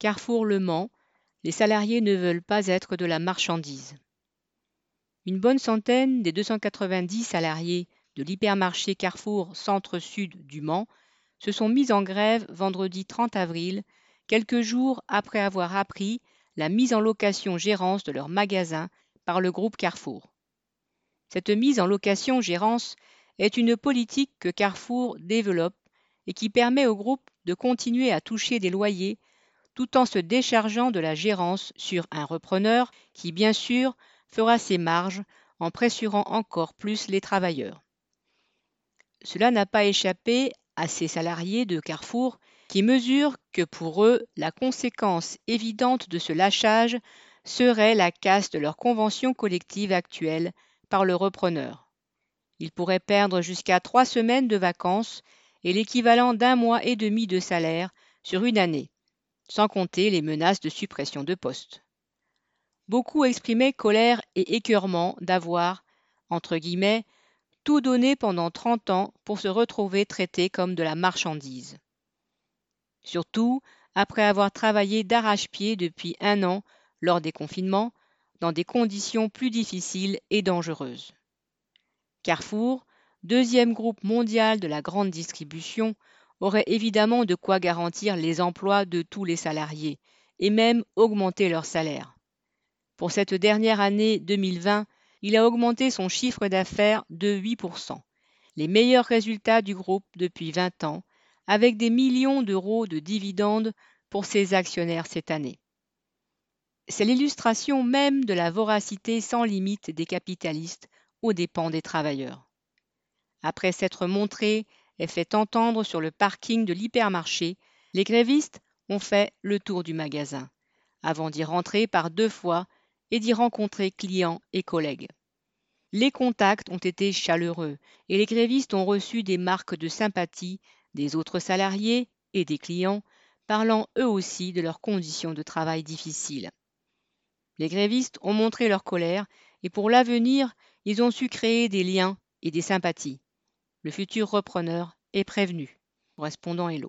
Carrefour 0.00 0.46
Le 0.46 0.60
Mans, 0.60 0.90
les 1.44 1.52
salariés 1.52 2.00
ne 2.00 2.14
veulent 2.14 2.42
pas 2.42 2.68
être 2.68 2.96
de 2.96 3.04
la 3.04 3.18
marchandise. 3.18 3.96
Une 5.26 5.38
bonne 5.38 5.58
centaine 5.58 6.22
des 6.22 6.32
290 6.32 7.22
salariés 7.22 7.86
de 8.16 8.22
l'hypermarché 8.22 8.94
Carrefour 8.94 9.54
Centre-Sud 9.54 10.46
du 10.46 10.62
Mans 10.62 10.86
se 11.38 11.52
sont 11.52 11.68
mis 11.68 11.92
en 11.92 12.02
grève 12.02 12.46
vendredi 12.48 13.04
30 13.04 13.36
avril, 13.36 13.82
quelques 14.26 14.62
jours 14.62 15.02
après 15.06 15.40
avoir 15.40 15.76
appris 15.76 16.22
la 16.56 16.70
mise 16.70 16.94
en 16.94 17.00
location-gérance 17.00 18.02
de 18.02 18.12
leur 18.12 18.30
magasin 18.30 18.88
par 19.26 19.42
le 19.42 19.52
groupe 19.52 19.76
Carrefour. 19.76 20.32
Cette 21.28 21.50
mise 21.50 21.78
en 21.78 21.84
location-gérance 21.84 22.96
est 23.38 23.58
une 23.58 23.76
politique 23.76 24.32
que 24.40 24.48
Carrefour 24.48 25.18
développe 25.20 25.76
et 26.26 26.32
qui 26.32 26.48
permet 26.48 26.86
au 26.86 26.96
groupe 26.96 27.28
de 27.44 27.52
continuer 27.52 28.12
à 28.12 28.22
toucher 28.22 28.60
des 28.60 28.70
loyers 28.70 29.18
tout 29.80 29.96
en 29.96 30.04
se 30.04 30.18
déchargeant 30.18 30.90
de 30.90 31.00
la 31.00 31.14
gérance 31.14 31.72
sur 31.74 32.06
un 32.10 32.26
repreneur 32.26 32.90
qui, 33.14 33.32
bien 33.32 33.54
sûr, 33.54 33.96
fera 34.26 34.58
ses 34.58 34.76
marges 34.76 35.22
en 35.58 35.70
pressurant 35.70 36.24
encore 36.26 36.74
plus 36.74 37.08
les 37.08 37.22
travailleurs. 37.22 37.82
Cela 39.24 39.50
n'a 39.50 39.64
pas 39.64 39.86
échappé 39.86 40.52
à 40.76 40.86
ces 40.86 41.08
salariés 41.08 41.64
de 41.64 41.80
Carrefour 41.80 42.38
qui 42.68 42.82
mesurent 42.82 43.38
que 43.52 43.62
pour 43.62 44.04
eux, 44.04 44.26
la 44.36 44.50
conséquence 44.50 45.38
évidente 45.46 46.10
de 46.10 46.18
ce 46.18 46.34
lâchage 46.34 46.98
serait 47.44 47.94
la 47.94 48.12
casse 48.12 48.50
de 48.50 48.58
leur 48.58 48.76
convention 48.76 49.32
collective 49.32 49.92
actuelle 49.92 50.52
par 50.90 51.06
le 51.06 51.14
repreneur. 51.14 51.90
Ils 52.58 52.70
pourraient 52.70 53.00
perdre 53.00 53.40
jusqu'à 53.40 53.80
trois 53.80 54.04
semaines 54.04 54.46
de 54.46 54.58
vacances 54.58 55.22
et 55.64 55.72
l'équivalent 55.72 56.34
d'un 56.34 56.54
mois 56.54 56.84
et 56.84 56.96
demi 56.96 57.26
de 57.26 57.40
salaire 57.40 57.94
sur 58.22 58.44
une 58.44 58.58
année, 58.58 58.90
sans 59.50 59.68
compter 59.68 60.10
les 60.10 60.22
menaces 60.22 60.60
de 60.60 60.68
suppression 60.68 61.24
de 61.24 61.34
postes. 61.34 61.82
Beaucoup 62.88 63.24
exprimaient 63.24 63.72
colère 63.72 64.22
et 64.36 64.54
écœurement 64.56 65.16
d'avoir, 65.20 65.84
entre 66.28 66.56
guillemets, 66.56 67.04
tout 67.64 67.80
donné 67.80 68.16
pendant 68.16 68.50
30 68.50 68.90
ans 68.90 69.12
pour 69.24 69.40
se 69.40 69.48
retrouver 69.48 70.06
traité 70.06 70.48
comme 70.48 70.74
de 70.74 70.82
la 70.82 70.94
marchandise. 70.94 71.78
Surtout 73.02 73.60
après 73.94 74.22
avoir 74.22 74.52
travaillé 74.52 75.02
d'arrache-pied 75.02 75.76
depuis 75.76 76.16
un 76.20 76.42
an 76.44 76.62
lors 77.00 77.20
des 77.20 77.32
confinements, 77.32 77.92
dans 78.40 78.52
des 78.52 78.64
conditions 78.64 79.28
plus 79.28 79.50
difficiles 79.50 80.20
et 80.30 80.42
dangereuses. 80.42 81.12
Carrefour, 82.22 82.86
deuxième 83.24 83.72
groupe 83.72 84.04
mondial 84.04 84.60
de 84.60 84.68
la 84.68 84.80
grande 84.80 85.10
distribution, 85.10 85.94
aurait 86.40 86.64
évidemment 86.66 87.24
de 87.24 87.34
quoi 87.34 87.60
garantir 87.60 88.16
les 88.16 88.40
emplois 88.40 88.84
de 88.84 89.02
tous 89.02 89.24
les 89.24 89.36
salariés 89.36 89.98
et 90.38 90.50
même 90.50 90.84
augmenter 90.96 91.48
leur 91.48 91.64
salaire. 91.64 92.16
Pour 92.96 93.12
cette 93.12 93.34
dernière 93.34 93.80
année 93.80 94.18
2020, 94.18 94.86
il 95.22 95.36
a 95.36 95.46
augmenté 95.46 95.90
son 95.90 96.08
chiffre 96.08 96.48
d'affaires 96.48 97.04
de 97.10 97.38
8%, 97.38 98.00
les 98.56 98.68
meilleurs 98.68 99.04
résultats 99.04 99.62
du 99.62 99.74
groupe 99.74 100.06
depuis 100.16 100.50
20 100.50 100.84
ans, 100.84 101.02
avec 101.46 101.76
des 101.76 101.90
millions 101.90 102.42
d'euros 102.42 102.86
de 102.86 102.98
dividendes 102.98 103.72
pour 104.08 104.24
ses 104.24 104.54
actionnaires 104.54 105.06
cette 105.06 105.30
année. 105.30 105.60
C'est 106.88 107.04
l'illustration 107.04 107.82
même 107.82 108.24
de 108.24 108.34
la 108.34 108.50
voracité 108.50 109.20
sans 109.20 109.44
limite 109.44 109.90
des 109.90 110.06
capitalistes 110.06 110.88
aux 111.22 111.32
dépens 111.32 111.70
des 111.70 111.82
travailleurs. 111.82 112.50
Après 113.42 113.72
s'être 113.72 114.06
montrés 114.06 114.66
fait 115.06 115.34
entendre 115.34 115.84
sur 115.84 116.00
le 116.00 116.10
parking 116.10 116.64
de 116.64 116.72
l'hypermarché, 116.72 117.56
les 117.94 118.04
grévistes 118.04 118.60
ont 118.88 118.98
fait 118.98 119.32
le 119.42 119.58
tour 119.58 119.82
du 119.82 119.94
magasin, 119.94 120.50
avant 121.02 121.30
d'y 121.30 121.44
rentrer 121.44 121.86
par 121.86 122.10
deux 122.10 122.28
fois 122.28 122.66
et 123.10 123.20
d'y 123.20 123.32
rencontrer 123.32 123.90
clients 123.90 124.40
et 124.52 124.62
collègues. 124.62 125.08
Les 125.92 126.10
contacts 126.10 126.68
ont 126.70 126.78
été 126.78 127.12
chaleureux 127.12 127.78
et 128.08 128.18
les 128.18 128.26
grévistes 128.26 128.74
ont 128.74 128.84
reçu 128.84 129.22
des 129.22 129.38
marques 129.38 129.74
de 129.74 129.88
sympathie 129.88 130.60
des 130.94 131.16
autres 131.16 131.38
salariés 131.38 132.08
et 132.32 132.44
des 132.44 132.58
clients, 132.58 133.02
parlant 133.46 133.88
eux 133.98 134.06
aussi 134.06 134.52
de 134.52 134.60
leurs 134.60 134.80
conditions 134.80 135.34
de 135.34 135.42
travail 135.42 135.82
difficiles. 135.82 136.50
Les 137.58 137.68
grévistes 137.68 138.18
ont 138.22 138.32
montré 138.32 138.68
leur 138.68 138.84
colère 138.84 139.26
et 139.62 139.70
pour 139.70 139.90
l'avenir, 139.90 140.54
ils 140.84 141.02
ont 141.02 141.10
su 141.10 141.28
créer 141.28 141.68
des 141.68 141.84
liens 141.84 142.16
et 142.42 142.50
des 142.50 142.62
sympathies. 142.62 143.20
Le 143.82 143.90
futur 143.90 144.30
repreneur 144.30 144.96
est 145.12 145.24
prévenu. 145.24 145.78
Correspondant 146.16 146.68
Hello. 146.70 146.88